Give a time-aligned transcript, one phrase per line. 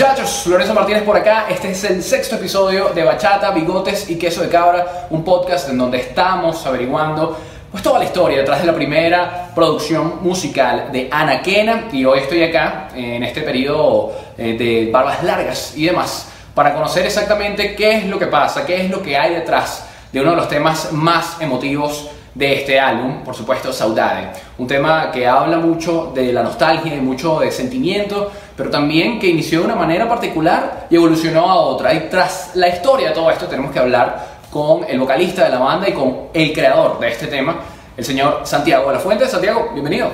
[0.00, 1.44] Muchachos, Lorenzo Martínez por acá.
[1.50, 5.76] Este es el sexto episodio de Bachata, Bigotes y Queso de Cabra, un podcast en
[5.76, 7.38] donde estamos averiguando
[7.70, 11.88] pues toda la historia detrás de la primera producción musical de Ana Kena.
[11.92, 17.04] Y hoy estoy acá en este periodo eh, de barbas largas y demás para conocer
[17.04, 20.36] exactamente qué es lo que pasa, qué es lo que hay detrás de uno de
[20.36, 24.30] los temas más emotivos de este álbum, por supuesto, Saudade.
[24.58, 29.26] Un tema que habla mucho de la nostalgia y mucho de sentimiento, pero también que
[29.26, 31.92] inició de una manera particular y evolucionó a otra.
[31.94, 35.58] Y tras la historia de todo esto tenemos que hablar con el vocalista de la
[35.58, 37.60] banda y con el creador de este tema,
[37.96, 39.28] el señor Santiago de la Fuente.
[39.28, 40.10] Santiago, bienvenido.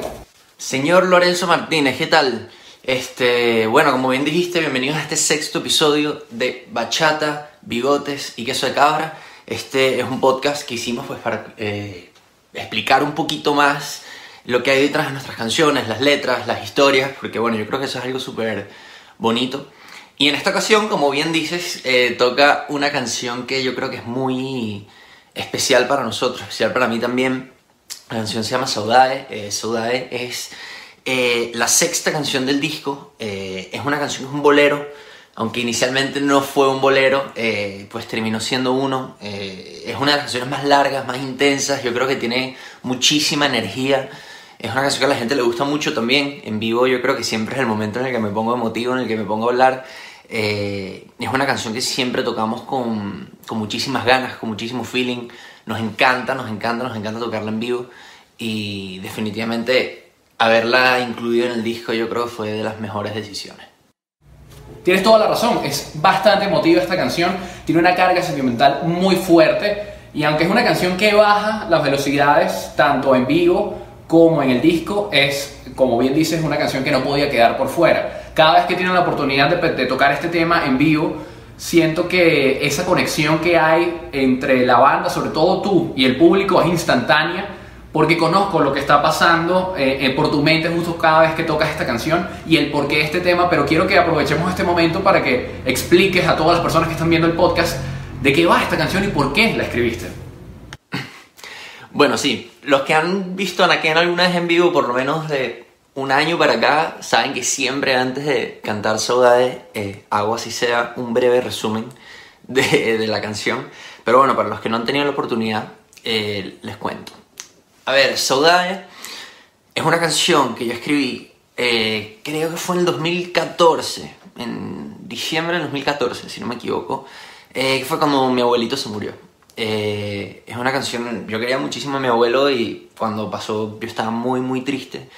[0.56, 2.50] Señor Lorenzo Martínez, ¿qué tal?
[2.82, 8.66] Este, bueno, como bien dijiste, bienvenidos a este sexto episodio de Bachata, Bigotes y Queso
[8.66, 9.18] de Cabra.
[9.46, 12.10] Este es un podcast que hicimos pues para eh,
[12.56, 14.02] explicar un poquito más
[14.44, 17.80] lo que hay detrás de nuestras canciones, las letras, las historias, porque bueno, yo creo
[17.80, 18.70] que eso es algo súper
[19.18, 19.70] bonito.
[20.18, 23.96] Y en esta ocasión, como bien dices, eh, toca una canción que yo creo que
[23.96, 24.86] es muy
[25.34, 27.52] especial para nosotros, especial para mí también.
[28.08, 29.26] La canción se llama Saudade.
[29.28, 30.50] Eh, Saudade es
[31.04, 33.14] eh, la sexta canción del disco.
[33.18, 34.86] es una canción, es un bolero
[35.36, 39.16] aunque inicialmente no fue un bolero, eh, pues terminó siendo uno.
[39.20, 43.44] Eh, es una de las canciones más largas, más intensas, yo creo que tiene muchísima
[43.44, 44.08] energía.
[44.58, 46.40] Es una canción que a la gente le gusta mucho también.
[46.44, 48.94] En vivo yo creo que siempre es el momento en el que me pongo emotivo,
[48.94, 49.84] en el que me pongo a hablar.
[50.30, 55.28] Eh, es una canción que siempre tocamos con, con muchísimas ganas, con muchísimo feeling.
[55.66, 57.90] Nos encanta, nos encanta, nos encanta tocarla en vivo.
[58.38, 63.75] Y definitivamente haberla incluido en el disco yo creo que fue de las mejores decisiones.
[64.86, 67.32] Tienes toda la razón, es bastante emotiva esta canción,
[67.64, 69.82] tiene una carga sentimental muy fuerte
[70.14, 74.60] y aunque es una canción que baja las velocidades tanto en vivo como en el
[74.60, 78.30] disco, es, como bien dices, una canción que no podía quedar por fuera.
[78.32, 81.16] Cada vez que tienen la oportunidad de, de tocar este tema en vivo,
[81.56, 86.62] siento que esa conexión que hay entre la banda, sobre todo tú y el público,
[86.62, 87.55] es instantánea
[87.96, 91.44] porque conozco lo que está pasando eh, eh, por tu mente justo cada vez que
[91.44, 95.02] tocas esta canción y el porqué de este tema, pero quiero que aprovechemos este momento
[95.02, 97.78] para que expliques a todas las personas que están viendo el podcast
[98.20, 100.08] de qué va esta canción y por qué la escribiste.
[101.90, 105.30] Bueno, sí, los que han visto a Anakin alguna vez en vivo, por lo menos
[105.30, 105.64] de
[105.94, 110.92] un año para acá, saben que siempre antes de cantar Saudade eh, hago así sea
[110.96, 111.86] un breve resumen
[112.46, 113.66] de, la canción.
[114.04, 115.68] Pero bueno, para los que no han tenido la oportunidad,
[116.04, 117.25] les cuento.
[117.88, 118.84] A ver, Saudade
[119.72, 125.54] es una canción que yo escribí, eh, creo que fue en el 2014, en diciembre
[125.54, 127.06] del 2014, si no me equivoco,
[127.54, 129.12] eh, que fue cuando mi abuelito se murió.
[129.56, 134.10] Eh, es una canción, yo quería muchísimo a mi abuelo y cuando pasó yo estaba
[134.10, 135.08] muy, muy triste.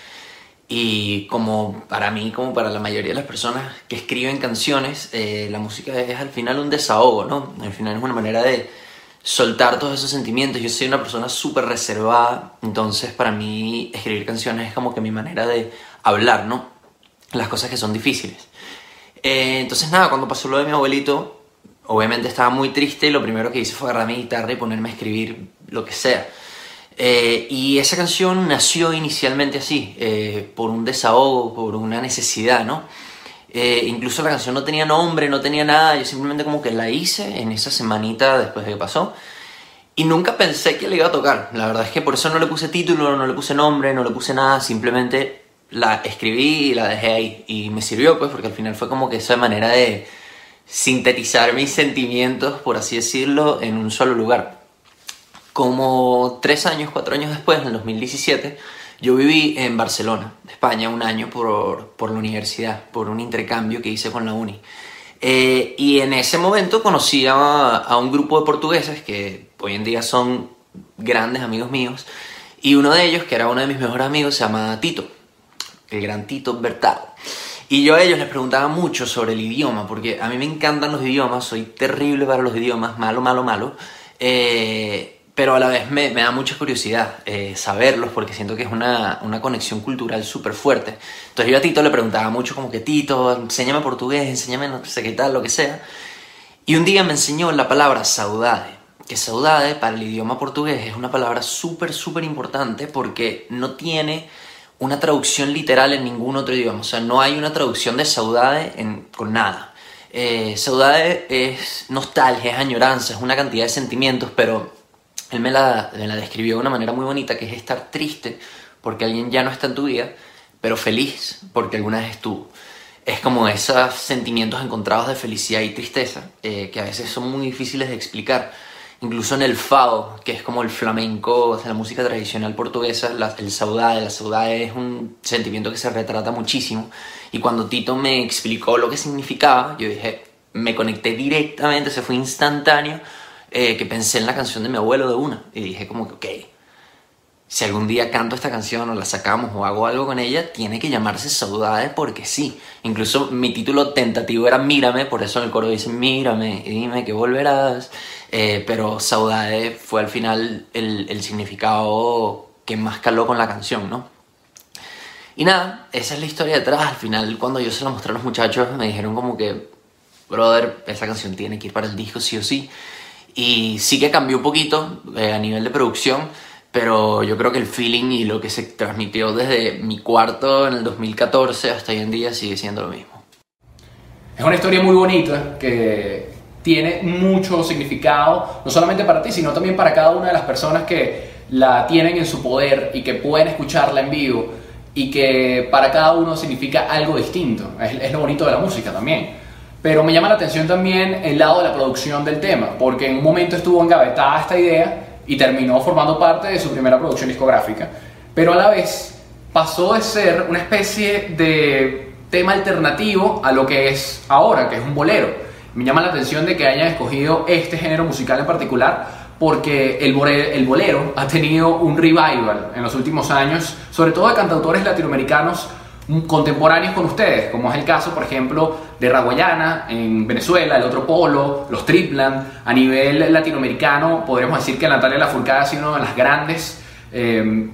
[0.69, 5.59] Y como para mí, como para la mayoría de las personas que escriben canciones, la
[5.59, 7.55] música es al final un desahogo, ¿no?
[7.63, 8.69] Al final es una manera de
[9.23, 10.61] soltar todos esos sentimientos.
[10.61, 15.11] Yo soy una persona súper reservada, entonces para mí escribir canciones es como que mi
[15.11, 16.69] manera de hablar, ¿no?
[17.33, 18.49] Las cosas que son difíciles.
[19.23, 21.43] Eh, entonces nada, cuando pasó lo de mi abuelito,
[21.87, 24.93] obviamente estaba muy triste lo primero que hice fue agarrar mi guitarra y ponerme a
[24.93, 26.29] escribir lo que sea.
[26.97, 32.83] Eh, y esa canción nació inicialmente así, eh, por un desahogo, por una necesidad, ¿no?
[33.51, 36.91] Eh, incluso la canción no tenía nombre, no tenía nada, yo simplemente como que la
[36.91, 39.15] hice en esa semanita después de que pasó.
[39.97, 41.51] Y nunca pensé que la iba a tocar.
[41.55, 44.05] La verdad es que por eso no le puse título, no le puse nombre, no
[44.05, 47.45] le puse nada, simplemente la escribí y la dejé ahí.
[47.49, 50.07] Y me sirvió pues porque al final fue como que esa manera de
[50.67, 54.61] sintetizar mis sentimientos, por así decirlo, en un solo lugar.
[55.53, 58.59] Como tres años, cuatro años después, en el 2017,
[59.01, 63.89] yo viví en Barcelona, España, un año por, por la universidad, por un intercambio que
[63.89, 64.61] hice con la uni.
[65.21, 69.85] Eh, y en ese momento conocí a, a, un grupo de portugueses que hoy en
[69.85, 70.51] día son
[70.97, 72.07] grandes amigos míos.
[72.61, 75.07] Y uno de ellos, que era uno de mis mejores amigos, se llama Tito,
[75.91, 77.09] el gran Tito Bertado.
[77.69, 80.91] Y yo a ellos les preguntaba mucho sobre el idioma, porque a mí me encantan
[80.91, 83.77] los idiomas, soy terrible para los idiomas, malo, malo, malo.
[84.19, 88.65] Eh, pero a la vez me, me da mucha curiosidad eh, saberlos porque siento que
[88.65, 90.99] es una, una conexión cultural súper fuerte.
[91.29, 95.01] Entonces yo a Tito le preguntaba mucho como que Tito, enséñame portugués, enséñame no sé
[95.01, 95.81] qué tal, lo que sea.
[96.67, 100.97] Y un día me enseñó la palabra saudade, que saudade para el idioma portugués es
[100.97, 104.29] una palabra súper, súper importante porque no tiene
[104.81, 106.81] una traducción literal en ningún otro idioma.
[106.81, 108.73] O sea, no hay una traducción de saudade
[109.17, 109.73] con nada.
[110.11, 114.78] Eh, saudade es nostalgia, es añoranza, es una cantidad de sentimientos, pero
[115.31, 118.39] él me la, describió de una manera muy bonita, que es estar triste
[118.81, 120.11] porque alguien ya no está en tu vida,
[120.61, 122.49] pero feliz porque alguna vez estuvo.
[123.05, 127.47] es como esos sentimientos encontrados de felicidad y tristeza, eh, que a veces son muy
[127.47, 128.53] difíciles de explicar.
[129.01, 133.51] Incluso en el fado, que es como el flamenco, o la música tradicional portuguesa, el
[133.53, 136.91] saudade, la saudade es un sentimiento que se retrata muchísimo.
[137.31, 142.17] Y cuando Tito me explicó lo que significaba, yo dije, me conecté directamente, se fue
[142.17, 143.01] instantáneo,
[143.51, 145.45] eh, que pensé en la canción de mi abuelo de una.
[145.53, 146.49] Y dije como que, ok,
[147.51, 150.79] si algún día canto esta canción o la sacamos o hago algo con ella, tiene
[150.79, 152.61] que llamarse Saudade porque sí.
[152.83, 157.07] Incluso mi título tentativo era Mírame, por eso en el coro dice Mírame y dime
[157.07, 157.91] que volverás.
[158.31, 163.89] Eh, pero Saudade fue al final el, el, significado que más caló con la canción,
[163.89, 164.07] ¿no?
[165.35, 166.83] Y nada, esa es la historia detrás.
[166.83, 169.71] Al final, cuando yo se la mostré a los muchachos, me dijeron como que,
[170.29, 172.69] brother, esa canción tiene que ir para el disco sí o sí.
[173.35, 176.29] Y sí que cambió un poquito eh, a nivel de producción
[176.71, 180.75] pero yo creo que el feeling y lo que se transmitió desde mi cuarto en
[180.75, 183.23] el 2014 hasta hoy en día sigue siendo lo mismo.
[184.37, 186.31] Es una historia muy bonita que
[186.63, 190.83] tiene mucho significado, no solamente para ti, sino también para cada una de las personas
[190.85, 194.53] que la tienen en su poder y que pueden escucharla en vivo
[194.95, 197.73] y que para cada uno significa algo distinto.
[197.81, 199.31] Es, es lo bonito de la música también.
[199.81, 203.19] Pero me llama la atención también el lado de la producción del tema, porque en
[203.19, 207.89] un momento estuvo engavetada esta idea y terminó formando parte de su primera producción discográfica,
[208.35, 209.15] pero a la vez
[209.53, 214.83] pasó de ser una especie de tema alternativo a lo que es ahora, que es
[214.83, 215.29] un bolero.
[215.75, 220.13] Me llama la atención de que hayan escogido este género musical en particular porque el
[220.15, 224.85] bolero, el bolero ha tenido un revival en los últimos años, sobre todo de cantautores
[224.85, 225.69] latinoamericanos
[226.27, 231.07] contemporáneos con ustedes, como es el caso, por ejemplo, de Raguayana en Venezuela, el otro
[231.07, 232.63] polo, los Tripland.
[232.65, 236.83] A nivel latinoamericano, podríamos decir que Natalia Lafourcade ha sido una de las grandes
[237.13, 237.69] eh,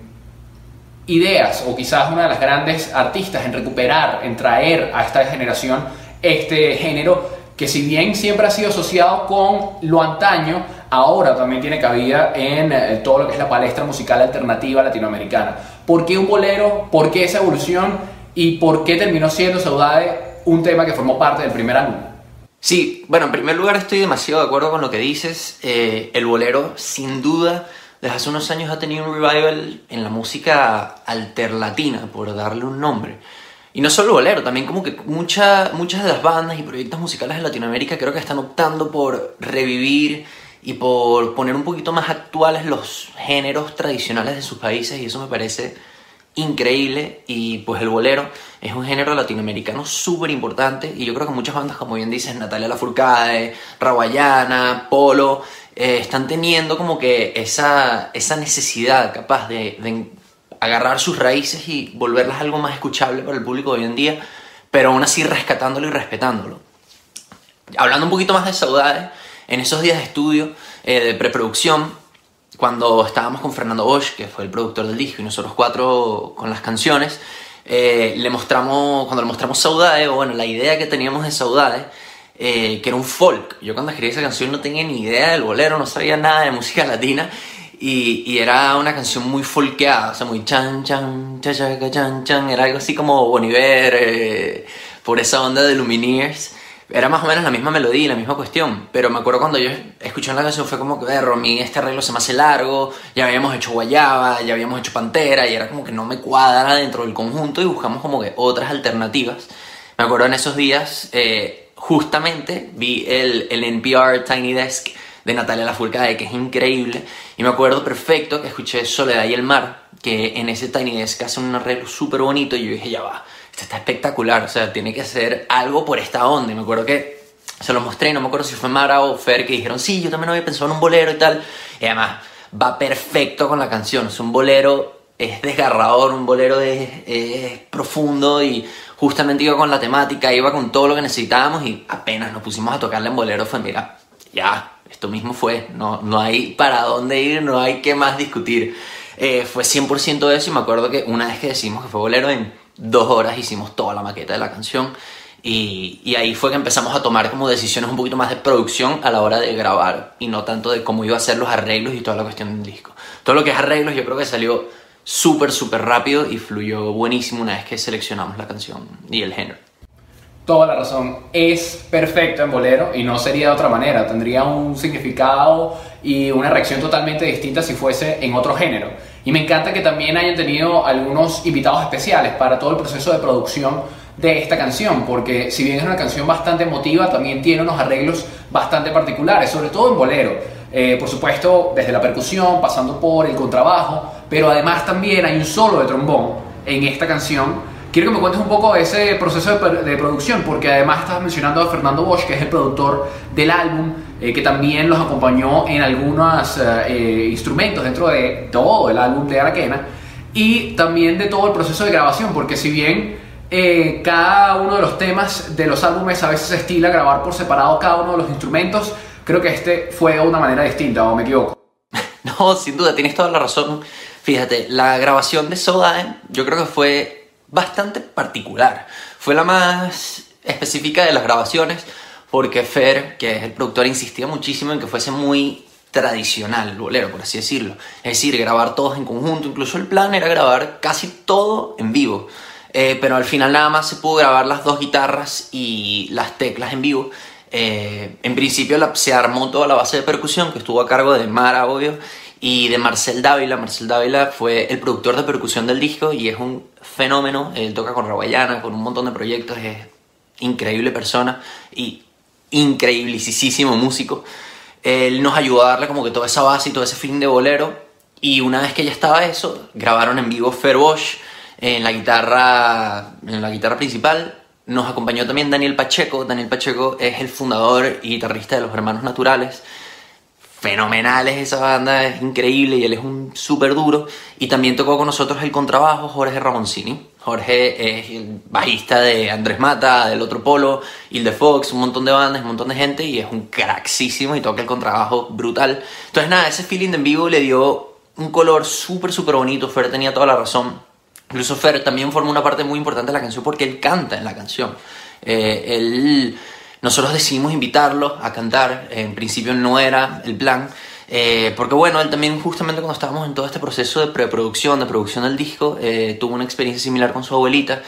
[1.07, 5.85] ideas, o quizás una de las grandes artistas en recuperar, en traer a esta generación
[6.21, 11.79] este género que si bien siempre ha sido asociado con lo antaño, ahora también tiene
[11.79, 15.57] cabida en eh, todo lo que es la palestra musical alternativa latinoamericana.
[15.87, 16.89] ¿Por qué un bolero?
[16.91, 18.14] ¿Por qué esa evolución?
[18.35, 21.97] ¿Y por qué terminó siendo Saudade un tema que formó parte del primer álbum?
[22.59, 25.59] Sí, bueno, en primer lugar estoy demasiado de acuerdo con lo que dices.
[25.63, 27.69] Eh, el bolero, sin duda,
[28.01, 32.81] desde hace unos años ha tenido un revival en la música alterlatina, por darle un
[32.81, 33.19] nombre.
[33.73, 37.37] Y no solo bolero, también como que mucha, muchas de las bandas y proyectos musicales
[37.37, 40.25] de Latinoamérica creo que están optando por revivir
[40.63, 45.21] y por poner un poquito más actuales los géneros tradicionales de sus países y eso
[45.21, 45.77] me parece
[46.37, 48.29] increíble y pues el bolero
[48.61, 52.35] es un género latinoamericano súper importante y yo creo que muchas bandas como bien dices
[52.35, 55.43] Natalia Lafourcade, Rawayana, Polo
[55.77, 60.11] eh, están teniendo como que esa, esa necesidad capaz de,
[60.61, 64.27] agarrar sus raíces y volverlas algo más escuchable para el público de hoy en día
[64.71, 66.59] pero aún así rescatándolo y respetándolo.
[67.77, 69.09] Hablando un poquito más de saudades
[69.47, 70.53] en esos días de estudio
[70.83, 71.93] eh, de preproducción
[72.57, 76.51] cuando estábamos con Fernando Bosch, que fue el productor del disco, y nosotros cuatro con
[76.51, 77.21] las canciones,
[77.65, 81.87] eh, le mostramos, cuando le mostramos Saudade, o bueno, la idea que teníamos de Saudade,
[82.39, 83.61] eh, que era un folk.
[83.61, 86.51] Yo cuando escribí esa canción no tenía ni idea del bolero, no sabía nada de
[86.51, 87.31] música latina,
[87.81, 92.25] y, y era una canción muy folkeada, o sea, muy chan, chan, chan, chan, chan,
[92.25, 94.67] chan, era algo así como Boniver, eh,
[95.03, 96.53] por esa onda de Lumineers
[96.91, 98.89] era más o menos la misma melodía, la misma cuestión.
[98.93, 102.03] Pero me acuerdo cuando yo escuché la canción fue como que, ver, Romy, este arreglo
[102.03, 105.85] se me hace largo, ya habíamos hecho Guayaba, ya habíamos hecho Pantera, y era como
[105.85, 109.49] que no me cuadra dentro del conjunto y buscamos como que otras alternativas.
[109.97, 114.89] Me acuerdo en esos días, eh, justamente vi el, el NPR Tiny Desk
[115.25, 117.03] de Natalia Lafourcade, que es increíble,
[117.37, 121.23] y me acuerdo perfecto que escuché Soledad y el Mar, que en ese Tiny Desk
[121.23, 124.73] hace un arreglo súper bonito, y yo dije, ya va esto está espectacular, o sea,
[124.73, 126.51] tiene que ser algo por esta onda.
[126.51, 127.23] Y me acuerdo que
[127.61, 130.11] se lo mostré, no me acuerdo si fue Mara o Fer, que dijeron, sí, yo
[130.11, 131.41] también había pensado en un bolero y tal.
[131.79, 132.17] Y además,
[132.61, 134.09] va perfecto con la canción.
[134.09, 140.33] Es un bolero, es desgarrador, un bolero es, profundo y justamente iba con la temática,
[140.33, 143.61] iba con todo lo que necesitábamos y apenas nos pusimos a tocarle en bolero fue,
[143.61, 143.99] mira,
[144.33, 148.77] ya, esto mismo fue, no, no hay para dónde ir, no hay qué más discutir.
[149.17, 152.29] Eh, fue 100% eso y me acuerdo que una vez que decimos que fue bolero
[152.31, 154.95] en dos horas hicimos toda la maqueta de la canción
[155.43, 159.01] y, y, ahí fue que empezamos a tomar como decisiones un poquito más de producción
[159.03, 161.93] a la hora de grabar y no tanto de cómo iba a ser los arreglos
[161.93, 162.93] y toda la cuestión del disco.
[163.23, 164.65] Todo lo que es arreglos yo creo que salió
[165.05, 169.59] súper, súper rápido y fluyó buenísimo una vez que seleccionamos la canción y el género.
[170.47, 171.19] Toda la razón.
[171.33, 174.07] Es perfecto en bolero y no sería de otra manera.
[174.07, 178.91] Tendría un significado y una reacción totalmente distinta si fuese en otro género.
[179.25, 183.19] Y me encanta que también hayan tenido algunos invitados especiales para todo el proceso de
[183.19, 183.83] producción
[184.17, 188.25] de esta canción, porque si bien es una canción bastante emotiva, también tiene unos arreglos
[188.51, 190.33] bastante particulares, sobre todo en bolero.
[190.71, 195.45] Eh, por supuesto, desde la percusión, pasando por el contrabajo, pero además también hay un
[195.45, 196.33] solo de trombón
[196.67, 200.69] en esta canción Quiero que me cuentes un poco de ese proceso de, producción, porque
[200.69, 203.93] además estás mencionando a Fernando Bosch, que es el productor del álbum,
[204.25, 209.29] eh, que también los acompañó en algunos eh, eh, instrumentos dentro de todo el álbum
[209.29, 209.87] de Araquena,
[210.33, 213.23] y también de todo el proceso de grabación, porque si bien
[214.03, 217.79] cada uno de los temas de los álbumes a veces se estila grabar por separado
[217.79, 221.23] cada uno de los instrumentos, creo que este fue de una manera distinta, ¿o me
[221.23, 221.59] equivoco?
[222.25, 223.83] No, sin duda, tienes toda la razón.
[224.23, 228.87] Fíjate, la grabación de Soda, yo creo que fue bastante particular.
[229.19, 231.85] Fue la más específica de las grabaciones
[232.35, 237.13] porque Fer, que es el productor, insistía muchísimo en que fuese muy tradicional el bolero,
[237.13, 237.77] por así decirlo.
[237.99, 239.47] Es decir, grabar todos en conjunto.
[239.47, 242.27] Incluso el plan era grabar casi todo en vivo.
[242.73, 246.73] Eh, pero al final nada más se pudo grabar las dos guitarras y las teclas
[246.73, 247.13] en vivo.
[247.53, 251.29] Eh, en principio se armó toda la base de percusión que estuvo a cargo de
[251.29, 252.01] Mara, obvio,
[252.41, 253.57] y de Marcel Dávila.
[253.59, 257.53] Marcel Dávila fue el productor de percusión del disco y es un fenómeno.
[257.55, 259.77] Él toca con Rawayana, con un montón de proyectos, es
[260.41, 261.41] increíble persona
[261.73, 262.04] y
[262.55, 264.25] increíblisísimo músico.
[264.83, 267.27] Él nos ayudó a darle como que toda esa base y todo ese fin de
[267.27, 267.75] bolero.
[268.21, 271.19] Y una vez que ya estaba eso, grabaron en vivo Bosch
[271.59, 274.43] en la guitarra, en la guitarra principal.
[274.67, 276.25] Nos acompañó también Daniel Pacheco.
[276.25, 279.63] Daniel Pacheco es el fundador y guitarrista de Los Hermanos Naturales
[280.65, 284.07] fenomenales esa banda, es increíble y él es un súper duro.
[284.39, 287.07] Y también tocó con nosotros el contrabajo Jorge Ramoncini.
[287.25, 292.13] Jorge es el bajista de Andrés Mata, del Otro Polo, de Fox, un montón de
[292.13, 295.83] bandas, un montón de gente y es un cracksísimo y toca el contrabajo brutal.
[296.09, 299.71] Entonces nada, ese feeling de en vivo le dio un color súper, súper bonito.
[299.71, 300.79] Fer tenía toda la razón.
[301.31, 304.25] Incluso Fer también forma una parte muy importante de la canción porque él canta en
[304.25, 304.77] la canción.
[305.23, 306.35] Eh,
[306.83, 310.69] nosotros decidimos invitarlo a cantar, en principio no era el plan,
[311.09, 314.87] eh, porque bueno, él también justamente cuando estábamos en todo este proceso de preproducción, de
[314.87, 317.83] producción del disco, eh, tuvo una experiencia similar con su abuelita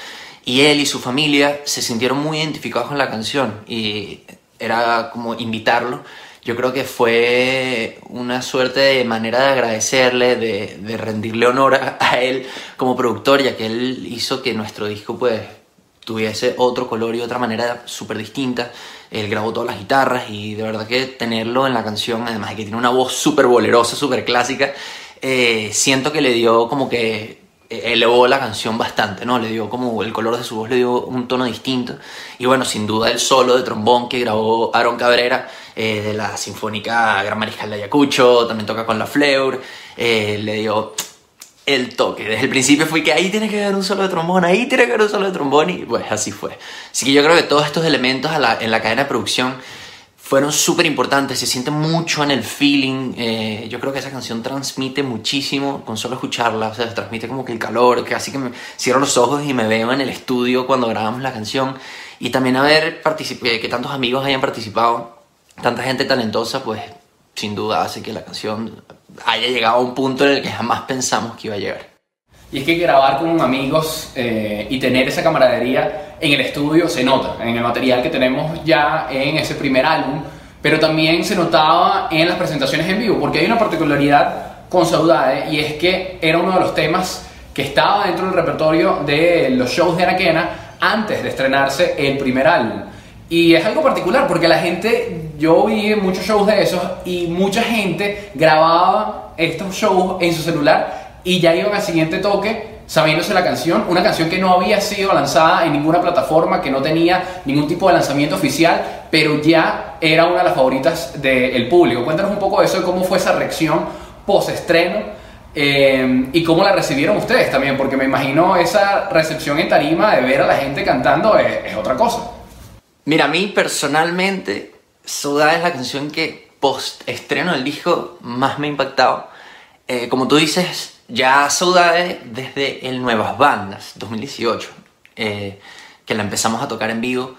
[0.44, 4.20] y él y su familia se sintieron muy identificados con la canción y
[4.58, 6.02] era como invitarlo.
[6.44, 12.20] Yo creo que fue una suerte de manera de agradecerle, de, rendirle honor a, a
[12.20, 12.46] él
[12.76, 15.40] como productor, ya que él hizo que nuestro disco pues
[16.06, 18.70] tuviese otro color y otra manera súper distinta.
[19.10, 22.56] Él grabó todas las guitarras y de verdad que tenerlo en la canción, además de
[22.56, 24.72] que tiene una voz súper bolerosa, súper clásica,
[25.20, 29.40] eh, siento que le dio como que eh, elevó la canción bastante, ¿no?
[29.40, 31.98] Le dio como el color de su voz, le dio un tono distinto.
[32.38, 36.36] Y bueno, sin duda el solo de trombón que grabó Aaron Cabrera eh, de la
[36.36, 39.60] Sinfónica Gran Mariscal de Ayacucho, también toca con la Fleur,
[39.96, 40.94] le dio
[41.66, 42.24] el toque.
[42.24, 44.86] Desde el principio fue que ahí tiene que haber un solo de trombón, ahí tiene
[44.86, 46.56] que haber un solo de trombón y pues así fue.
[46.90, 49.56] Así que yo creo que todos estos elementos en la cadena de producción
[50.26, 54.42] fueron súper importantes, se siente mucho en el feeling, eh, yo creo que esa canción
[54.42, 58.50] transmite muchísimo con solo escucharla, o sea, transmite como que el calor, así que me
[58.76, 61.76] cierro los ojos y me veo en el estudio cuando grabamos la canción
[62.18, 65.16] y también haber participado, que tantos amigos hayan participado,
[65.62, 66.82] tanta gente talentosa, pues
[67.36, 68.82] sin duda hace que la canción
[69.24, 71.96] haya llegado a un punto en el que jamás pensamos que iba a llegar.
[72.52, 77.02] Y es que grabar con amigos eh, y tener esa camaradería en el estudio se
[77.02, 80.22] nota, en el material que tenemos ya en ese primer álbum,
[80.62, 85.50] pero también se notaba en las presentaciones en vivo, porque hay una particularidad con Saudade
[85.50, 89.70] y es que era uno de los temas que estaba dentro del repertorio de los
[89.70, 92.82] shows de Anaquena antes de estrenarse el primer álbum.
[93.28, 97.62] Y es algo particular porque la gente, yo vi muchos shows de esos y mucha
[97.62, 103.42] gente grababa estos shows en su celular y ya iban al siguiente toque sabiéndose la
[103.42, 107.66] canción, una canción que no había sido lanzada en ninguna plataforma, que no tenía ningún
[107.66, 108.80] tipo de lanzamiento oficial,
[109.10, 112.04] pero ya era una de las favoritas del público.
[112.04, 113.80] Cuéntanos un poco de eso, de cómo fue esa reacción
[114.24, 115.00] post-estreno
[115.52, 120.22] eh, y cómo la recibieron ustedes también, porque me imagino esa recepción en tarima de
[120.22, 122.35] ver a la gente cantando es otra cosa.
[123.06, 128.66] Mira, a mí personalmente, Soda es la canción que post estreno del disco más me
[128.66, 129.28] ha impactado.
[129.86, 134.68] Eh, como tú dices, ya Soda desde el Nuevas Bandas 2018,
[135.14, 135.60] eh,
[136.04, 137.36] que la empezamos a tocar en vivo,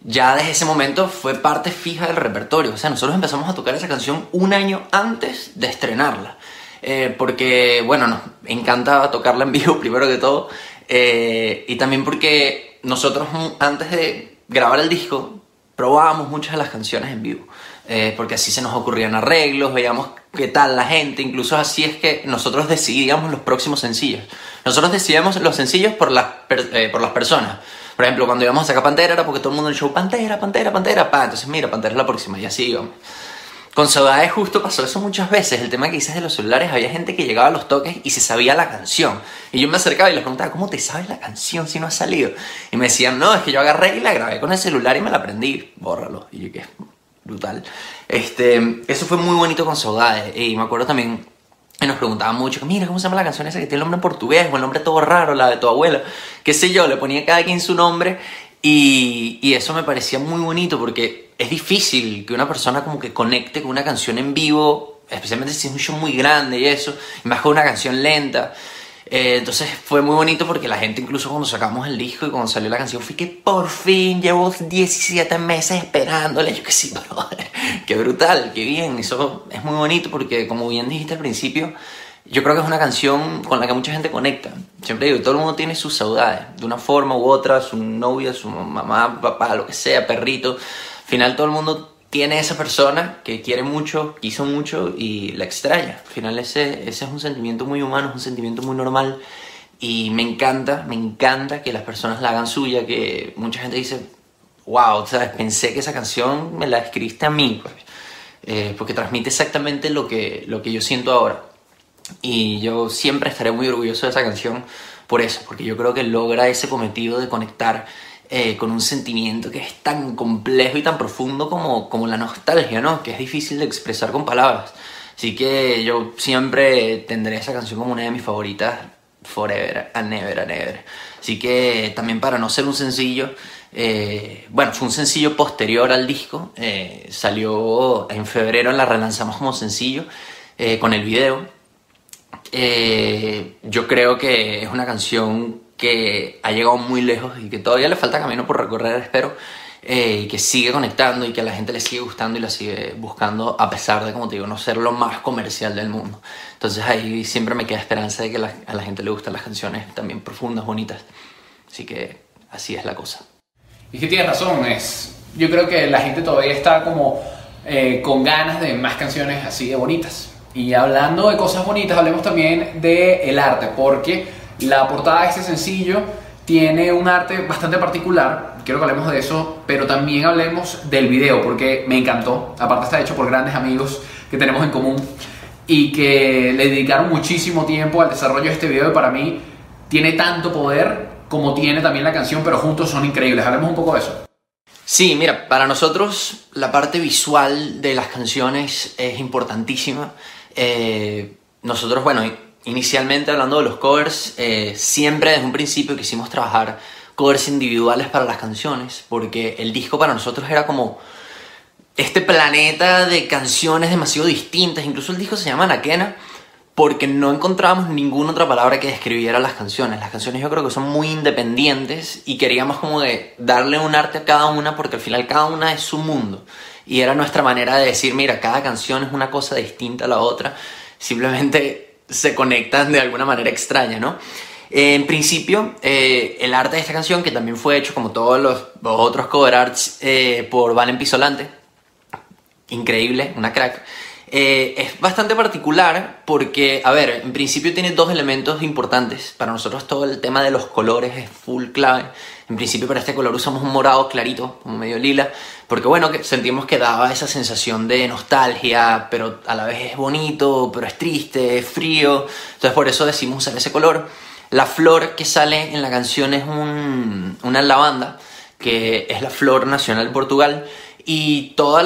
[0.00, 2.74] ya desde ese momento fue parte fija del repertorio.
[2.74, 6.36] O sea, nosotros empezamos a tocar esa canción un año antes de estrenarla.
[6.82, 10.48] Eh, porque, bueno, nos encanta tocarla en vivo primero que todo.
[10.88, 13.28] y también porque nosotros
[13.60, 15.40] antes de grabar el disco,
[15.74, 17.46] probábamos muchas de las canciones en vivo,
[17.88, 21.96] eh, porque así se nos ocurrían arreglos, veíamos qué tal la gente, incluso así es
[21.96, 24.22] que nosotros decidíamos los próximos sencillos.
[24.64, 27.58] Nosotros decidíamos los sencillos por las, eh, por las personas,
[27.94, 29.90] Por ejemplo, cuando íbamos a sacar Pantera era porque todo el mundo en el show,
[29.90, 31.24] Pantera, Pantera, Pantera, pa.
[31.24, 32.90] Entonces, mira, Pantera es la próxima, y así íbamos.
[33.76, 35.60] Con Saudade justo pasó eso muchas veces.
[35.60, 38.08] El tema que dices de los celulares, había gente que llegaba a los toques y
[38.08, 39.20] se sabía la canción.
[39.52, 41.90] Y yo me acercaba y les preguntaba, ¿cómo te sabes la canción si no ha
[41.90, 42.30] salido?
[42.70, 45.02] Y me decían, no, es que yo agarré y la grabé con el celular y
[45.02, 45.74] me la aprendí.
[45.76, 46.26] Bórralo.
[46.32, 46.64] Y yo, qué
[47.22, 47.62] brutal.
[48.08, 50.32] Este, eso fue muy bonito con Saudade.
[50.42, 51.26] Y me acuerdo también
[51.78, 54.00] y nos preguntaban mucho, mira, ¿cómo se llama la canción esa que tiene el nombre
[54.00, 54.48] portugués?
[54.50, 56.02] O el nombre todo raro, la de tu abuela.
[56.42, 58.20] Qué sé yo, le ponía cada quien su nombre.
[58.62, 63.12] Y, y eso me parecía muy bonito porque es difícil que una persona como que
[63.12, 66.96] conecte con una canción en vivo, especialmente si es un show muy grande y eso,
[67.24, 68.54] y más con una canción lenta.
[69.08, 72.48] Eh, entonces fue muy bonito porque la gente incluso cuando sacamos el disco y cuando
[72.48, 77.28] salió la canción fue que por fin llevo 17 meses esperándole, yo que sí, pero
[77.86, 81.72] qué brutal, qué bien, eso es muy bonito porque como bien dijiste al principio,
[82.24, 84.50] yo creo que es una canción con la que mucha gente conecta.
[84.82, 88.34] Siempre digo, todo el mundo tiene sus saudades, de una forma u otra, su novia,
[88.34, 90.58] su mamá, papá, lo que sea, perrito
[91.06, 95.44] al final todo el mundo tiene esa persona que quiere mucho, quiso mucho y la
[95.44, 96.00] extraña.
[96.04, 99.20] Al final ese, ese es un sentimiento muy humano, es un sentimiento muy normal
[99.78, 104.04] y me encanta, me encanta que las personas la hagan suya, que mucha gente dice,
[104.66, 105.28] wow, ¿sabes?
[105.28, 107.74] pensé que esa canción me la escribiste a mí, pues".
[108.42, 111.44] eh, porque transmite exactamente lo que, lo que yo siento ahora.
[112.20, 114.64] Y yo siempre estaré muy orgulloso de esa canción
[115.06, 117.86] por eso, porque yo creo que logra ese cometido de conectar
[118.28, 122.80] eh, con un sentimiento que es tan complejo y tan profundo como, como la nostalgia,
[122.80, 123.02] ¿no?
[123.02, 124.72] Que es difícil de expresar con palabras.
[125.16, 128.80] Así que yo siempre tendré esa canción como una de mis favoritas,
[129.22, 130.84] forever and never and never.
[131.20, 133.30] Así que también para no ser un sencillo,
[133.72, 139.52] eh, bueno, fue un sencillo posterior al disco, eh, salió en febrero, la relanzamos como
[139.52, 140.04] sencillo
[140.80, 141.46] con el video.
[143.62, 147.96] yo creo que es una canción que ha llegado muy lejos y que todavía le
[147.96, 149.36] falta camino por recorrer, espero,
[149.82, 152.50] eh, y que sigue conectando y que a la gente le sigue gustando y la
[152.50, 156.20] sigue buscando a pesar de, como te digo, no ser lo más comercial del mundo.
[156.54, 159.94] Entonces ahí siempre me queda esperanza de que a la gente le gustan las canciones
[159.94, 161.02] también profundas, bonitas.
[161.70, 163.20] Así que así es la cosa.
[163.92, 167.20] Y que tienes razón, es, yo creo que la gente todavía está como
[167.64, 170.30] eh, con ganas de más canciones así de bonitas.
[170.54, 174.26] Y hablando de cosas bonitas, hablemos también del el arte, porque
[174.60, 176.00] la portada de este sencillo
[176.44, 181.42] tiene un arte bastante particular, quiero que hablemos de eso, pero también hablemos del video,
[181.42, 182.54] porque me encantó.
[182.58, 184.96] Aparte está hecho por grandes amigos que tenemos en común
[185.66, 189.40] y que le dedicaron muchísimo tiempo al desarrollo de este video y para mí
[189.88, 193.44] tiene tanto poder como tiene también la canción, pero juntos son increíbles.
[193.44, 194.26] Hablemos un poco de eso.
[194.84, 200.12] Sí, mira, para nosotros la parte visual de las canciones es importantísima.
[200.54, 202.22] Eh, nosotros, bueno,
[202.66, 206.78] inicialmente hablando de los covers, eh, siempre desde un principio quisimos trabajar
[207.14, 210.98] covers individuales para las canciones, porque el disco para nosotros era como
[211.96, 216.16] este planeta de canciones demasiado distintas, incluso el disco se llama Nakena,
[216.74, 219.98] porque no encontrábamos ninguna otra palabra que describiera las canciones.
[219.98, 224.18] Las canciones yo creo que son muy independientes y queríamos como de darle un arte
[224.18, 226.44] a cada una porque al final cada una es su mundo.
[226.84, 230.18] Y era nuestra manera de decir, mira, cada canción es una cosa distinta a la
[230.18, 230.54] otra.
[230.98, 234.18] Simplemente se conectan de alguna manera extraña, ¿no?
[234.70, 238.64] En principio, eh, el arte de esta canción, que también fue hecho como todos los,
[238.82, 241.48] otros cover arts eh, por Valen Pisolante,
[242.70, 243.82] increíble, una crack,
[244.28, 249.32] eh, es bastante particular porque, a ver, en principio tiene dos elementos importantes.
[249.36, 252.06] Para nosotros todo el tema de los colores es full clave.
[252.48, 255.32] En principio para este color usamos un morado clarito, como medio lila,
[255.66, 259.96] porque bueno, que sentimos que daba esa sensación de nostalgia, pero a la vez es
[259.96, 262.26] bonito, pero es triste, es frío.
[262.54, 264.08] Entonces por eso decimos usar ese color.
[264.50, 268.18] La flor que sale en la canción es un, una lavanda,
[268.58, 270.66] que es la flor nacional de Portugal,
[271.04, 271.82] y todos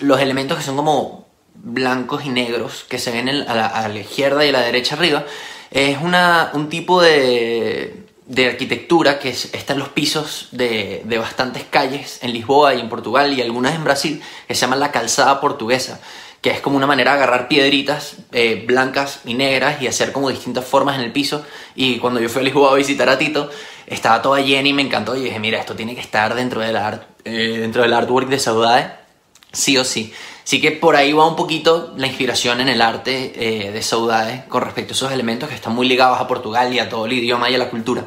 [0.00, 4.48] los elementos que son como blancos y negros que se ven a, la, izquierda y
[4.48, 5.24] a la derecha arriba,
[5.70, 11.64] es una, un tipo de, de arquitectura que está en los pisos de, de, bastantes
[11.64, 15.40] calles en Lisboa y en Portugal y algunas en Brasil, que se llama la calzada
[15.40, 16.00] portuguesa,
[16.44, 20.28] que es como una manera de agarrar piedritas eh, blancas y negras y hacer como
[20.28, 21.42] distintas formas en el piso.
[21.74, 23.50] Y cuando yo fui a Lisboa a visitar a Tito,
[23.86, 25.16] estaba toda llena y me encantó.
[25.16, 28.38] Y dije, mira, esto tiene que estar dentro del, art, eh, dentro del artwork de
[28.38, 28.92] Saudade,
[29.52, 30.12] sí o sí.
[30.44, 34.44] Así que por ahí va un poquito la inspiración en el arte eh, de Saudade
[34.48, 37.14] con respecto a esos elementos que están muy ligados a Portugal y a todo el
[37.14, 38.04] idioma y a la cultura.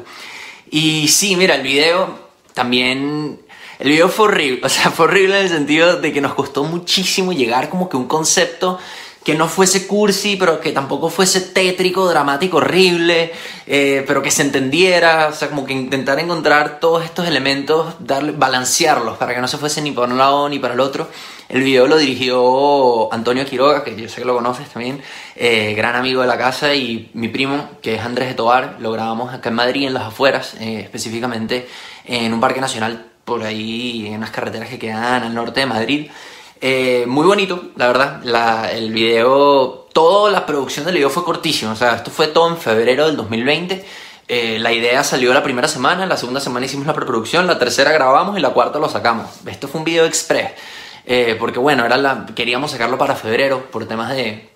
[0.70, 3.40] Y sí, mira, el video también...
[3.80, 6.64] El video fue horrible, o sea, fue horrible en el sentido de que nos costó
[6.64, 8.78] muchísimo llegar como que un concepto
[9.28, 13.30] que no fuese cursi, pero que tampoco fuese tétrico, dramático, horrible,
[13.66, 18.32] eh, pero que se entendiera, o sea, como que intentar encontrar todos estos elementos, darle,
[18.32, 21.10] balancearlos para que no se fuese ni para un lado ni para el otro.
[21.50, 25.02] El video lo dirigió Antonio Quiroga, que yo sé que lo conoces también,
[25.36, 28.92] eh, gran amigo de la casa, y mi primo, que es Andrés de Tobar, lo
[28.92, 31.68] grabamos acá en Madrid, en las afueras, eh, específicamente
[32.06, 36.10] en un parque nacional por ahí, en unas carreteras que quedan al norte de Madrid.
[36.60, 38.72] Eh, muy bonito, la verdad.
[38.72, 41.72] el video, toda la producción del video fue cortísima.
[41.72, 43.84] O sea, esto fue todo en febrero del 2020.
[44.28, 47.92] Eh, la idea salió la primera semana, la segunda semana hicimos la preproducción, la tercera
[47.92, 49.26] grabamos y la cuarta lo sacamos.
[49.46, 50.52] Esto fue un video express.
[51.06, 54.50] Eh, porque bueno, era la, queríamos sacarlo para febrero por temas de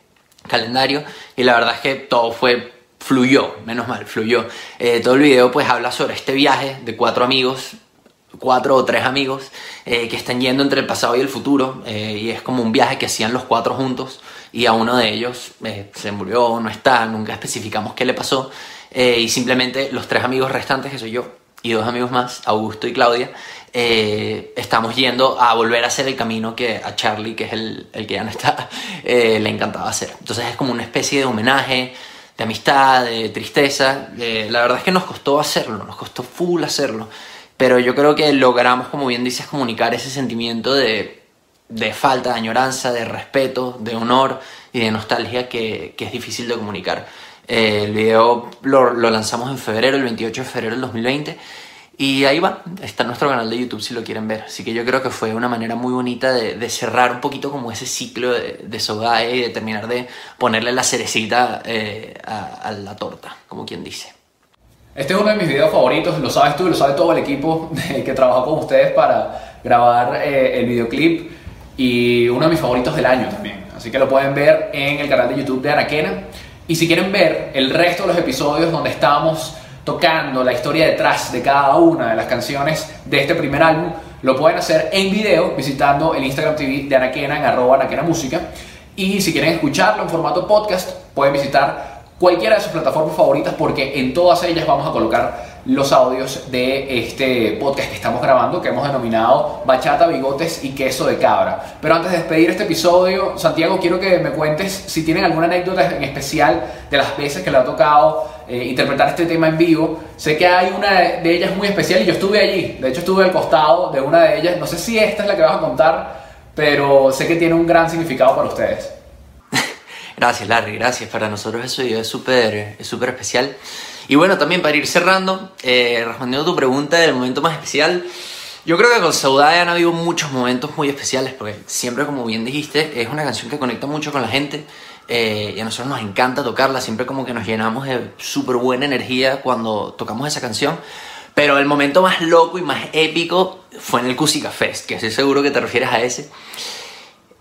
[0.47, 1.03] calendario
[1.37, 4.47] y la verdad es que todo fue fluyó, menos mal, fluyó.
[5.03, 7.73] todo el video pues habla sobre este viaje de cuatro amigos
[8.39, 9.51] cuatro o tres amigos
[9.85, 12.73] eh, que están yendo entre el pasado y el futuro eh, y es como un
[12.73, 14.21] viaje que hacían los cuatro juntos
[14.53, 18.51] y a uno de ellos eh, se murió, no está, nunca especificamos qué le pasó
[18.95, 21.25] y simplemente los tres amigos restantes que soy yo
[21.63, 23.31] y dos amigos más, Augusto y Claudia,
[23.73, 28.07] estamos yendo a volver a hacer el camino que a Charlie, que es el, el
[28.07, 28.69] que ya no está,
[29.05, 30.15] le encantaba hacer.
[30.21, 31.95] Entonces es como una especie de homenaje,
[32.37, 34.09] de amistad, de tristeza.
[34.17, 37.09] la verdad es que nos costó hacerlo, nos costó full hacerlo.
[37.63, 41.23] Pero yo creo que logramos, como bien dices, comunicar ese sentimiento de,
[41.69, 44.41] de falta, de añoranza, de respeto, de honor
[44.73, 47.07] y de nostalgia que, es difícil de comunicar.
[47.47, 51.39] Eh, el video lo, lanzamos en febrero, el 28 de febrero del 2020.
[51.99, 54.43] Y ahí va, está nuestro canal de YouTube si lo quieren ver.
[54.43, 57.71] Así que yo creo que fue una manera muy bonita de, cerrar un poquito como
[57.71, 62.97] ese ciclo de, de Sogae y de terminar de ponerle la cerecita eh, a la
[62.97, 64.13] torta, como quien dice.
[64.95, 67.71] Este es uno de mis videos favoritos, lo sabes tú lo sabe todo el equipo
[68.05, 71.31] que trabajó con ustedes para grabar eh, el videoclip
[71.79, 73.65] y uno de mis favoritos del año también.
[73.75, 76.25] Así que lo pueden ver en el canal de YouTube de Anaquena.
[76.69, 81.33] Y si quieren ver el resto de los episodios donde estamos tocando la historia detrás
[81.33, 85.55] de cada una de las canciones de este primer álbum, lo pueden hacer en video
[85.57, 88.43] visitando el Instagram TV de Anaquena en arroba Anaquena Música.
[88.95, 91.92] Y si quieren escucharlo en formato podcast, pueden visitar
[92.23, 97.01] cualquiera de sus plataformas favoritas porque en todas ellas vamos a colocar los audios de
[97.01, 101.61] este podcast que estamos grabando que hemos denominado Bachata, Bigotes y Queso de Cabra.
[101.81, 105.97] Pero antes de despedir este episodio, Santiago, quiero que me cuentes si tienen alguna anécdota
[105.97, 109.99] en especial de las veces que le ha tocado eh, interpretar este tema en vivo.
[110.17, 113.25] Sé que hay una de ellas muy especial y yo estuve allí, de hecho estuve
[113.25, 115.61] al costado de una de ellas, no sé si esta es la que vas a
[115.61, 116.23] contar,
[116.55, 119.02] pero sé que tiene un gran significado para ustedes.
[120.17, 121.11] Gracias, Larry, gracias.
[121.11, 123.57] Para nosotros eso es súper es súper especial.
[124.09, 128.05] Y bueno, también para ir cerrando, eh, respondiendo a tu pregunta del momento más especial,
[128.65, 132.45] yo creo que con Saudade han habido muchos momentos muy especiales, porque siempre, como bien
[132.45, 134.65] dijiste, es una canción que conecta mucho con la gente
[135.09, 138.85] eh, y a nosotros nos encanta tocarla, siempre como que nos llenamos de súper buena
[138.85, 140.79] energía cuando tocamos esa canción.
[141.35, 145.11] Pero el momento más loco y más épico fue en el Cusica Fest, que estoy
[145.11, 146.31] seguro que te refieres a ese.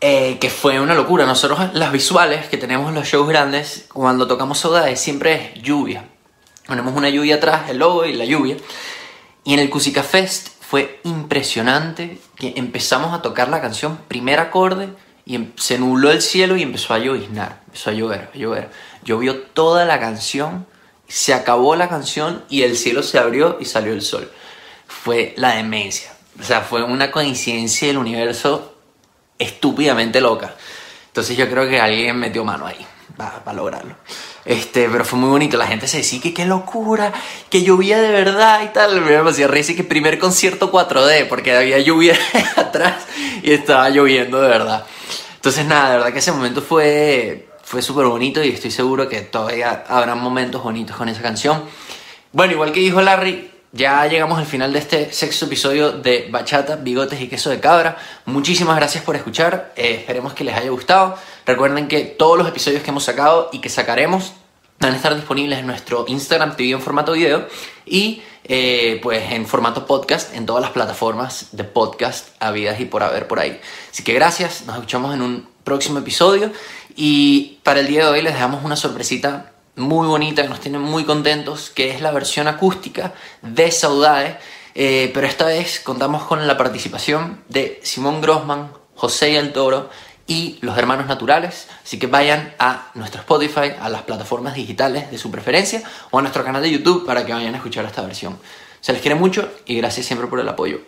[0.03, 1.27] Eh, que fue una locura.
[1.27, 6.05] Nosotros las visuales que tenemos en los shows grandes, cuando tocamos Soda, siempre es lluvia.
[6.65, 8.57] Ponemos una lluvia atrás, el logo y la lluvia.
[9.43, 14.89] Y en el Cusica Fest fue impresionante que empezamos a tocar la canción, primer acorde,
[15.23, 18.71] y em, se nubló el cielo y empezó a lloviznar, empezó a llover, a llover.
[19.03, 20.65] Llovió toda la canción,
[21.07, 24.31] se acabó la canción y el cielo se abrió y salió el sol.
[24.87, 26.11] Fue la demencia.
[26.39, 28.70] O sea, fue una coincidencia del universo
[29.41, 30.55] estúpidamente loca.
[31.07, 32.85] Entonces yo creo que alguien metió mano ahí
[33.17, 33.95] para lograrlo.
[34.45, 37.13] Este, pero fue muy bonito, la gente se decía que qué locura,
[37.49, 39.01] que llovía de verdad y tal.
[39.01, 42.17] Me hacía reír que primer concierto 4D, porque había lluvia
[42.55, 43.05] atrás
[43.43, 44.85] y estaba lloviendo de verdad.
[45.35, 49.21] Entonces nada, de verdad que ese momento fue, fue súper bonito y estoy seguro que
[49.21, 51.63] todavía habrá momentos bonitos con esa canción.
[52.31, 56.75] Bueno, igual que dijo Larry, ya llegamos al final de este sexto episodio de Bachata,
[56.75, 57.97] Bigotes y Queso de Cabra.
[58.25, 59.71] Muchísimas gracias por escuchar.
[59.77, 61.17] Eh, esperemos que les haya gustado.
[61.45, 64.33] Recuerden que todos los episodios que hemos sacado y que sacaremos
[64.79, 67.47] van a estar disponibles en nuestro Instagram TV en formato video
[67.85, 73.03] y eh, pues en formato podcast en todas las plataformas de podcast habidas y por
[73.03, 73.61] haber por ahí.
[73.89, 76.51] Así que gracias, nos escuchamos en un próximo episodio
[76.95, 80.79] y para el día de hoy les dejamos una sorpresita muy bonita que nos tiene
[80.79, 84.37] muy contentos, que es la versión acústica de Saudade,
[84.75, 89.89] eh, pero esta vez contamos con la participación de Simón Grossman, José el Toro
[90.27, 95.17] y los hermanos naturales, así que vayan a nuestro Spotify, a las plataformas digitales de
[95.17, 98.39] su preferencia o a nuestro canal de YouTube para que vayan a escuchar esta versión.
[98.79, 100.81] Se les quiere mucho y gracias siempre por el apoyo.